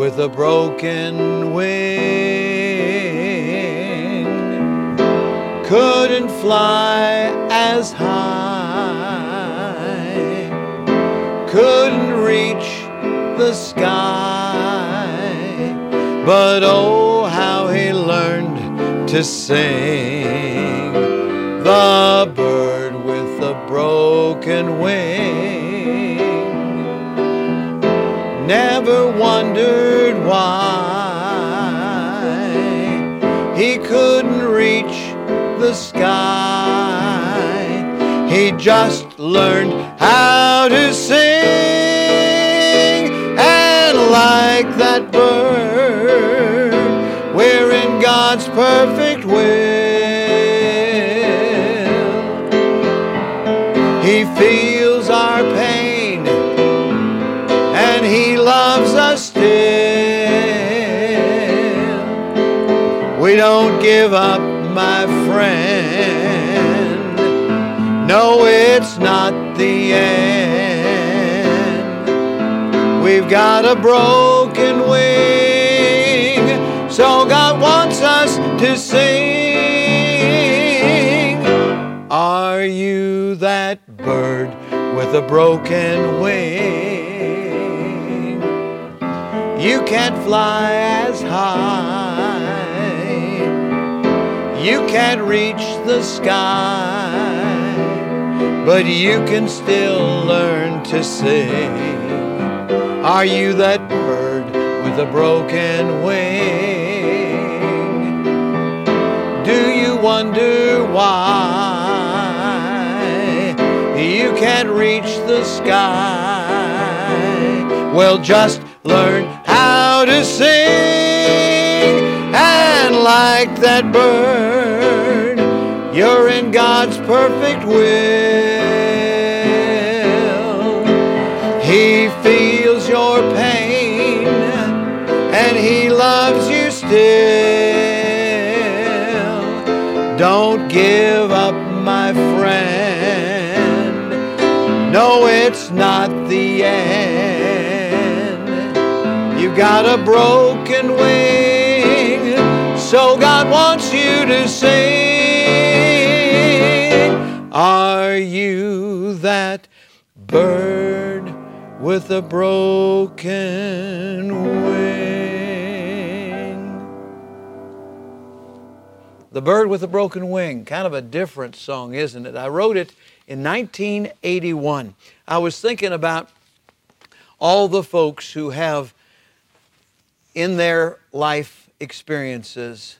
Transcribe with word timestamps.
with 0.00 0.18
a 0.18 0.28
broken 0.28 1.52
wing. 1.52 1.86
Couldn't 5.64 6.30
fly 6.40 7.30
as 7.50 7.92
high, 7.92 8.08
couldn't 11.48 12.14
reach 12.32 12.86
the 13.38 13.52
sky, 13.52 15.12
but 16.26 16.62
oh, 16.64 17.26
how 17.26 17.68
he 17.68 17.92
learned 17.92 19.08
to 19.10 19.22
sing. 19.22 20.92
The 21.62 22.32
bird 22.34 22.94
with 23.04 23.42
a 23.42 23.54
broken 23.68 24.80
wing 24.80 25.49
never 28.50 29.00
wondered 29.06 30.16
why 30.26 30.42
he 33.56 33.78
couldn't 33.78 34.42
reach 34.42 35.14
the 35.60 35.72
sky. 35.72 37.38
He 38.28 38.50
just 38.70 39.06
learned 39.20 39.72
how 40.00 40.66
to 40.68 40.92
sing, 40.92 41.20
and 43.38 43.96
like 44.10 44.76
that 44.78 45.12
bird, 45.12 46.72
we're 47.36 47.70
in 47.70 48.00
God's 48.02 48.48
perfect 48.48 49.24
will. 49.26 49.60
He 54.02 54.24
feels 54.40 55.08
our 55.08 55.42
pain, 55.54 55.89
and 58.00 58.08
He 58.08 58.38
loves 58.38 58.94
us 58.94 59.26
still. 59.26 59.42
We 63.20 63.36
don't 63.36 63.80
give 63.82 64.14
up, 64.14 64.40
my 64.72 65.04
friend. 65.26 67.16
No, 68.08 68.46
it's 68.46 68.96
not 68.96 69.58
the 69.58 69.92
end. 69.92 70.30
We've 73.04 73.28
got 73.28 73.66
a 73.66 73.76
broken 73.76 74.88
wing, 74.88 76.48
so 76.88 77.26
God 77.26 77.60
wants 77.60 78.00
us 78.00 78.36
to 78.62 78.78
sing. 78.78 79.50
Are 82.10 82.64
you 82.64 83.34
that 83.36 83.86
bird 83.98 84.48
with 84.96 85.14
a 85.14 85.22
broken 85.22 86.20
wing? 86.20 86.89
You 89.60 89.82
can't 89.82 90.16
fly 90.24 90.72
as 90.72 91.20
high. 91.20 92.48
You 94.58 94.86
can't 94.86 95.20
reach 95.20 95.76
the 95.84 96.02
sky, 96.02 97.74
but 98.64 98.86
you 98.86 99.22
can 99.26 99.46
still 99.50 100.24
learn 100.24 100.82
to 100.84 101.04
sing. 101.04 101.70
Are 103.04 103.26
you 103.26 103.52
that 103.52 103.86
bird 103.90 104.46
with 104.82 104.98
a 104.98 105.04
broken 105.12 106.04
wing? 106.04 107.44
Do 109.44 109.70
you 109.70 109.94
wonder 109.96 110.86
why 110.86 111.90
you 113.98 114.32
can't 114.40 114.70
reach 114.70 115.18
the 115.26 115.44
sky? 115.44 117.10
Well, 117.94 118.16
just 118.16 118.62
learn 118.84 119.39
how 119.60 120.04
to 120.06 120.24
sing 120.24 120.46
and 122.34 122.92
like 122.96 123.52
that 123.66 123.84
bird, 123.92 125.38
you're 125.94 126.28
in 126.38 126.50
God's 126.50 126.96
perfect 127.14 127.62
will. 127.66 127.80
He 131.70 132.08
feels 132.24 132.88
your 132.88 133.18
pain 133.34 134.26
and 135.42 135.54
He 135.66 135.90
loves 135.90 136.44
you 136.54 136.70
still. 136.70 137.10
Don't 140.16 140.68
give 140.68 141.30
up, 141.46 141.56
my 141.92 142.08
friend. 142.36 143.60
No, 144.92 145.26
it's 145.26 145.70
not 145.70 146.08
the 146.28 146.64
end. 146.64 147.09
Got 149.60 149.84
a 149.84 149.98
broken 150.02 150.96
wing, 150.96 152.34
so 152.78 153.18
God 153.18 153.50
wants 153.50 153.92
you 153.92 154.24
to 154.24 154.48
sing. 154.48 154.72
Are 157.52 158.16
you 158.16 159.12
that 159.16 159.68
bird 160.16 161.34
with 161.78 162.10
a 162.10 162.22
broken 162.22 163.14
wing? 164.64 165.10
The 169.30 169.42
Bird 169.42 169.68
with 169.68 169.82
a 169.82 169.88
Broken 169.88 170.30
Wing, 170.30 170.64
kind 170.64 170.86
of 170.86 170.94
a 170.94 171.02
different 171.02 171.54
song, 171.54 171.92
isn't 171.92 172.24
it? 172.24 172.34
I 172.34 172.48
wrote 172.48 172.78
it 172.78 172.94
in 173.28 173.44
1981. 173.44 174.94
I 175.28 175.36
was 175.36 175.60
thinking 175.60 175.92
about 175.92 176.30
all 177.38 177.68
the 177.68 177.82
folks 177.82 178.32
who 178.32 178.48
have 178.50 178.94
in 180.34 180.56
their 180.56 180.98
life 181.12 181.70
experiences 181.80 182.98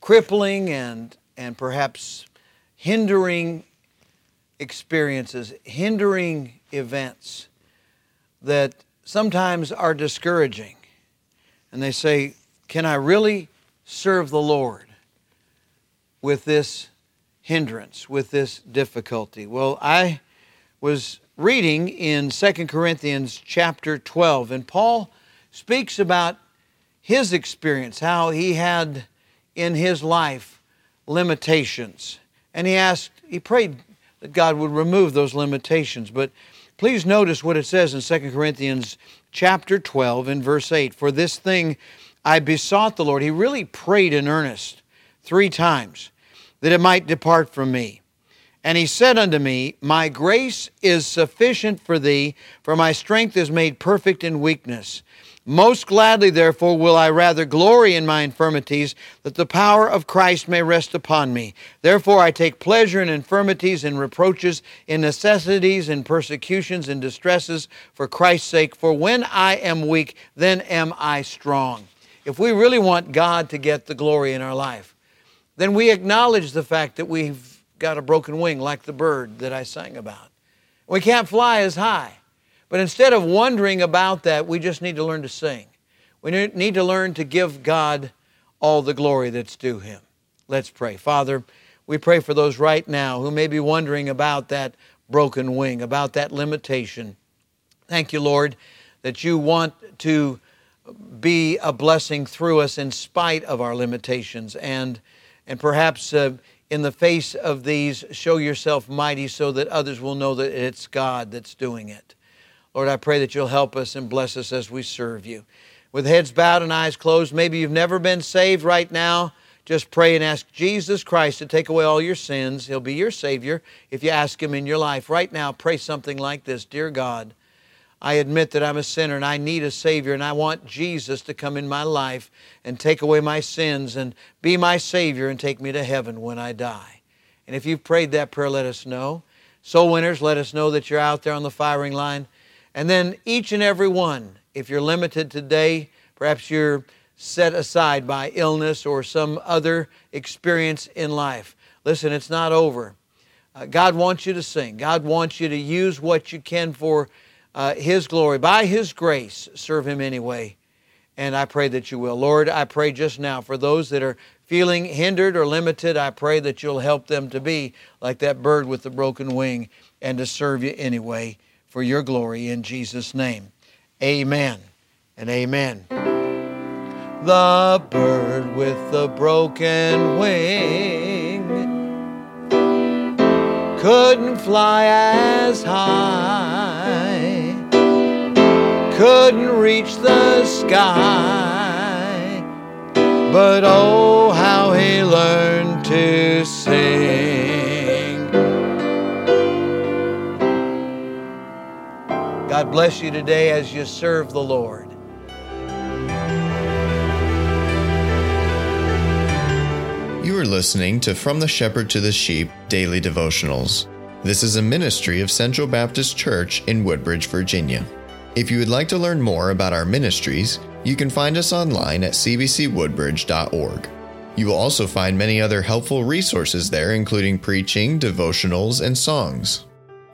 crippling 0.00 0.70
and, 0.70 1.16
and 1.36 1.56
perhaps 1.56 2.24
hindering 2.76 3.64
experiences, 4.58 5.54
hindering 5.64 6.60
events 6.72 7.48
that 8.42 8.74
sometimes 9.04 9.72
are 9.72 9.94
discouraging. 9.94 10.76
And 11.72 11.82
they 11.82 11.92
say, 11.92 12.34
Can 12.68 12.86
I 12.86 12.94
really 12.94 13.48
serve 13.84 14.30
the 14.30 14.40
Lord 14.40 14.86
with 16.22 16.44
this 16.44 16.88
hindrance, 17.42 18.08
with 18.08 18.30
this 18.30 18.58
difficulty? 18.60 19.46
Well, 19.46 19.78
I 19.80 20.20
was 20.80 21.20
reading 21.36 21.88
in 21.88 22.30
2 22.30 22.52
Corinthians 22.66 23.40
chapter 23.44 23.98
12, 23.98 24.50
and 24.50 24.66
Paul 24.66 25.10
speaks 25.50 25.98
about 25.98 26.36
his 27.00 27.32
experience, 27.32 27.98
how 28.00 28.30
he 28.30 28.54
had 28.54 29.04
in 29.54 29.74
his 29.74 30.02
life 30.02 30.62
limitations. 31.06 32.18
And 32.54 32.66
he 32.66 32.74
asked, 32.74 33.10
he 33.26 33.40
prayed 33.40 33.76
that 34.20 34.32
God 34.32 34.56
would 34.56 34.70
remove 34.70 35.12
those 35.12 35.34
limitations. 35.34 36.10
But 36.10 36.30
please 36.76 37.06
notice 37.06 37.42
what 37.42 37.56
it 37.56 37.66
says 37.66 37.94
in 37.94 38.20
2 38.20 38.30
Corinthians 38.30 38.98
chapter 39.32 39.78
12 39.78 40.28
in 40.28 40.42
verse 40.42 40.70
8. 40.72 40.94
For 40.94 41.10
this 41.10 41.38
thing 41.38 41.76
I 42.24 42.38
besought 42.38 42.96
the 42.96 43.04
Lord. 43.04 43.22
He 43.22 43.30
really 43.30 43.64
prayed 43.64 44.12
in 44.12 44.28
earnest 44.28 44.82
three 45.22 45.48
times 45.48 46.10
that 46.60 46.72
it 46.72 46.80
might 46.80 47.06
depart 47.06 47.50
from 47.50 47.72
me. 47.72 48.02
And 48.62 48.76
he 48.76 48.86
said 48.86 49.16
unto 49.16 49.38
me, 49.38 49.76
My 49.80 50.10
grace 50.10 50.70
is 50.82 51.06
sufficient 51.06 51.80
for 51.80 51.98
thee, 51.98 52.34
for 52.62 52.76
my 52.76 52.92
strength 52.92 53.36
is 53.36 53.50
made 53.50 53.78
perfect 53.78 54.22
in 54.22 54.40
weakness. 54.40 55.02
Most 55.46 55.86
gladly, 55.86 56.28
therefore, 56.28 56.76
will 56.76 56.96
I 56.96 57.08
rather 57.08 57.46
glory 57.46 57.94
in 57.94 58.04
my 58.04 58.20
infirmities, 58.22 58.94
that 59.22 59.36
the 59.36 59.46
power 59.46 59.88
of 59.88 60.06
Christ 60.06 60.48
may 60.48 60.62
rest 60.62 60.94
upon 60.94 61.32
me. 61.32 61.54
Therefore, 61.80 62.20
I 62.20 62.30
take 62.30 62.58
pleasure 62.58 63.00
in 63.00 63.08
infirmities, 63.08 63.82
in 63.82 63.96
reproaches, 63.96 64.62
in 64.86 65.00
necessities, 65.00 65.88
in 65.88 66.04
persecutions, 66.04 66.88
in 66.88 67.00
distresses, 67.00 67.68
for 67.94 68.06
Christ's 68.06 68.48
sake. 68.48 68.76
For 68.76 68.92
when 68.92 69.24
I 69.24 69.56
am 69.56 69.88
weak, 69.88 70.14
then 70.36 70.60
am 70.60 70.92
I 70.98 71.22
strong. 71.22 71.88
If 72.26 72.38
we 72.38 72.52
really 72.52 72.78
want 72.78 73.12
God 73.12 73.48
to 73.50 73.58
get 73.58 73.86
the 73.86 73.94
glory 73.94 74.34
in 74.34 74.42
our 74.42 74.54
life, 74.54 74.94
then 75.56 75.72
we 75.72 75.90
acknowledge 75.90 76.52
the 76.52 76.62
fact 76.62 76.96
that 76.96 77.08
we've 77.08 77.62
got 77.78 77.96
a 77.96 78.02
broken 78.02 78.40
wing, 78.40 78.60
like 78.60 78.82
the 78.82 78.92
bird 78.92 79.38
that 79.38 79.54
I 79.54 79.62
sang 79.62 79.96
about. 79.96 80.28
We 80.86 81.00
can't 81.00 81.26
fly 81.26 81.60
as 81.62 81.76
high. 81.76 82.18
But 82.70 82.80
instead 82.80 83.12
of 83.12 83.24
wondering 83.24 83.82
about 83.82 84.22
that, 84.22 84.46
we 84.46 84.58
just 84.58 84.80
need 84.80 84.96
to 84.96 85.04
learn 85.04 85.20
to 85.22 85.28
sing. 85.28 85.66
We 86.22 86.30
need 86.30 86.74
to 86.74 86.84
learn 86.84 87.12
to 87.14 87.24
give 87.24 87.62
God 87.62 88.12
all 88.60 88.80
the 88.80 88.94
glory 88.94 89.28
that's 89.28 89.56
due 89.56 89.80
Him. 89.80 90.00
Let's 90.48 90.70
pray. 90.70 90.96
Father, 90.96 91.44
we 91.86 91.98
pray 91.98 92.20
for 92.20 92.32
those 92.32 92.58
right 92.58 92.86
now 92.86 93.20
who 93.20 93.30
may 93.30 93.48
be 93.48 93.60
wondering 93.60 94.08
about 94.08 94.48
that 94.48 94.74
broken 95.08 95.56
wing, 95.56 95.82
about 95.82 96.12
that 96.12 96.30
limitation. 96.30 97.16
Thank 97.88 98.12
you, 98.12 98.20
Lord, 98.20 98.56
that 99.02 99.24
you 99.24 99.36
want 99.36 99.74
to 99.98 100.38
be 101.20 101.58
a 101.58 101.72
blessing 101.72 102.24
through 102.24 102.60
us 102.60 102.78
in 102.78 102.92
spite 102.92 103.42
of 103.44 103.60
our 103.60 103.74
limitations 103.74 104.56
and 104.56 105.00
and 105.46 105.58
perhaps 105.58 106.12
uh, 106.12 106.36
in 106.68 106.82
the 106.82 106.92
face 106.92 107.34
of 107.34 107.64
these 107.64 108.04
show 108.12 108.36
yourself 108.36 108.88
mighty 108.88 109.26
so 109.26 109.50
that 109.50 109.66
others 109.68 110.00
will 110.00 110.14
know 110.14 110.34
that 110.36 110.52
it's 110.52 110.86
God 110.86 111.32
that's 111.32 111.54
doing 111.56 111.88
it. 111.88 112.14
Lord, 112.74 112.88
I 112.88 112.96
pray 112.96 113.18
that 113.18 113.34
you'll 113.34 113.48
help 113.48 113.74
us 113.74 113.96
and 113.96 114.08
bless 114.08 114.36
us 114.36 114.52
as 114.52 114.70
we 114.70 114.82
serve 114.82 115.26
you. 115.26 115.44
with 115.92 116.06
heads 116.06 116.30
bowed 116.30 116.62
and 116.62 116.72
eyes 116.72 116.96
closed. 116.96 117.34
Maybe 117.34 117.58
you've 117.58 117.72
never 117.72 117.98
been 117.98 118.22
saved 118.22 118.62
right 118.62 118.90
now. 118.92 119.32
Just 119.64 119.90
pray 119.90 120.14
and 120.14 120.22
ask 120.22 120.50
Jesus 120.52 121.02
Christ 121.02 121.38
to 121.38 121.46
take 121.46 121.68
away 121.68 121.84
all 121.84 122.00
your 122.00 122.14
sins. 122.14 122.68
He'll 122.68 122.78
be 122.78 122.94
your 122.94 123.10
Savior 123.10 123.60
if 123.90 124.04
you 124.04 124.10
ask 124.10 124.40
Him 124.40 124.54
in 124.54 124.66
your 124.66 124.78
life. 124.78 125.10
Right 125.10 125.32
now, 125.32 125.50
pray 125.50 125.76
something 125.76 126.16
like 126.16 126.44
this 126.44 126.64
Dear 126.64 126.90
God, 126.90 127.34
I 128.00 128.14
admit 128.14 128.52
that 128.52 128.62
I'm 128.62 128.76
a 128.76 128.84
sinner 128.84 129.16
and 129.16 129.24
I 129.24 129.36
need 129.36 129.64
a 129.64 129.70
Savior, 129.72 130.14
and 130.14 130.22
I 130.22 130.32
want 130.32 130.64
Jesus 130.64 131.22
to 131.22 131.34
come 131.34 131.56
in 131.56 131.68
my 131.68 131.82
life 131.82 132.30
and 132.64 132.78
take 132.78 133.02
away 133.02 133.20
my 133.20 133.40
sins 133.40 133.96
and 133.96 134.14
be 134.42 134.56
my 134.56 134.76
Savior 134.76 135.28
and 135.28 135.40
take 135.40 135.60
me 135.60 135.72
to 135.72 135.82
heaven 135.82 136.20
when 136.20 136.38
I 136.38 136.52
die. 136.52 137.02
And 137.48 137.56
if 137.56 137.66
you've 137.66 137.82
prayed 137.82 138.12
that 138.12 138.30
prayer, 138.30 138.48
let 138.48 138.64
us 138.64 138.86
know. 138.86 139.24
Soul 139.62 139.90
winners, 139.90 140.22
let 140.22 140.38
us 140.38 140.54
know 140.54 140.70
that 140.70 140.88
you're 140.88 141.00
out 141.00 141.22
there 141.22 141.34
on 141.34 141.42
the 141.42 141.50
firing 141.50 141.92
line. 141.92 142.28
And 142.74 142.88
then 142.88 143.16
each 143.24 143.52
and 143.52 143.62
every 143.62 143.88
one, 143.88 144.38
if 144.54 144.68
you're 144.70 144.80
limited 144.80 145.30
today, 145.30 145.90
perhaps 146.14 146.50
you're 146.50 146.84
set 147.16 147.52
aside 147.52 148.06
by 148.06 148.30
illness 148.30 148.86
or 148.86 149.02
some 149.02 149.40
other 149.44 149.88
experience 150.12 150.86
in 150.94 151.10
life. 151.10 151.56
Listen, 151.84 152.12
it's 152.12 152.30
not 152.30 152.52
over. 152.52 152.94
Uh, 153.54 153.66
God 153.66 153.94
wants 153.94 154.24
you 154.24 154.32
to 154.34 154.42
sing. 154.42 154.76
God 154.76 155.04
wants 155.04 155.40
you 155.40 155.48
to 155.48 155.56
use 155.56 156.00
what 156.00 156.32
you 156.32 156.40
can 156.40 156.72
for 156.72 157.08
uh, 157.54 157.74
His 157.74 158.06
glory. 158.06 158.38
By 158.38 158.66
His 158.66 158.92
grace, 158.92 159.48
serve 159.54 159.86
Him 159.86 160.00
anyway. 160.00 160.56
And 161.16 161.36
I 161.36 161.44
pray 161.44 161.68
that 161.68 161.90
you 161.90 161.98
will. 161.98 162.16
Lord, 162.16 162.48
I 162.48 162.64
pray 162.64 162.92
just 162.92 163.18
now 163.18 163.40
for 163.40 163.58
those 163.58 163.90
that 163.90 164.02
are 164.02 164.16
feeling 164.46 164.84
hindered 164.86 165.36
or 165.36 165.46
limited, 165.46 165.96
I 165.96 166.10
pray 166.10 166.40
that 166.40 166.62
you'll 166.62 166.78
help 166.78 167.08
them 167.08 167.28
to 167.30 167.40
be 167.40 167.74
like 168.00 168.20
that 168.20 168.40
bird 168.40 168.66
with 168.66 168.82
the 168.84 168.90
broken 168.90 169.34
wing 169.34 169.68
and 170.00 170.16
to 170.18 170.26
serve 170.26 170.62
you 170.62 170.72
anyway 170.78 171.36
for 171.70 171.82
your 171.82 172.02
glory 172.02 172.50
in 172.50 172.62
Jesus' 172.62 173.14
name. 173.14 173.52
Amen 174.02 174.58
and 175.16 175.30
amen. 175.30 175.86
The 177.22 177.82
bird 177.90 178.56
with 178.56 178.90
the 178.90 179.08
broken 179.08 180.18
wing 180.18 181.46
couldn't 183.78 184.36
fly 184.38 184.84
as 184.84 185.62
high, 185.62 187.54
couldn't 188.96 189.56
reach 189.58 189.96
the 189.96 190.44
sky, 190.44 192.42
but 193.32 193.62
oh, 193.64 194.32
how 194.32 194.72
he 194.72 195.04
learned 195.04 195.84
to 195.84 196.44
sing. 196.44 197.09
God 202.50 202.72
bless 202.72 203.00
you 203.00 203.12
today 203.12 203.52
as 203.52 203.72
you 203.72 203.84
serve 203.84 204.32
the 204.32 204.42
Lord. 204.42 204.90
You 210.26 210.36
are 210.36 210.44
listening 210.44 210.98
to 210.98 211.14
From 211.14 211.38
the 211.38 211.46
Shepherd 211.46 211.88
to 211.90 212.00
the 212.00 212.10
Sheep 212.10 212.50
Daily 212.68 213.00
Devotionals. 213.00 213.86
This 214.24 214.42
is 214.42 214.56
a 214.56 214.62
ministry 214.62 215.20
of 215.20 215.30
Central 215.30 215.68
Baptist 215.68 216.16
Church 216.16 216.64
in 216.66 216.82
Woodbridge, 216.82 217.28
Virginia. 217.28 217.86
If 218.34 218.50
you 218.50 218.58
would 218.58 218.68
like 218.68 218.88
to 218.88 218.98
learn 218.98 219.22
more 219.22 219.50
about 219.50 219.72
our 219.72 219.84
ministries, 219.84 220.58
you 220.82 220.96
can 220.96 221.08
find 221.08 221.36
us 221.36 221.52
online 221.52 222.02
at 222.02 222.14
cbcwoodbridge.org. 222.14 223.88
You 224.34 224.46
will 224.46 224.56
also 224.56 224.88
find 224.88 225.16
many 225.16 225.40
other 225.40 225.62
helpful 225.62 226.02
resources 226.02 226.68
there, 226.68 226.94
including 226.94 227.38
preaching, 227.38 228.00
devotionals, 228.00 228.84
and 228.84 228.98
songs. 228.98 229.66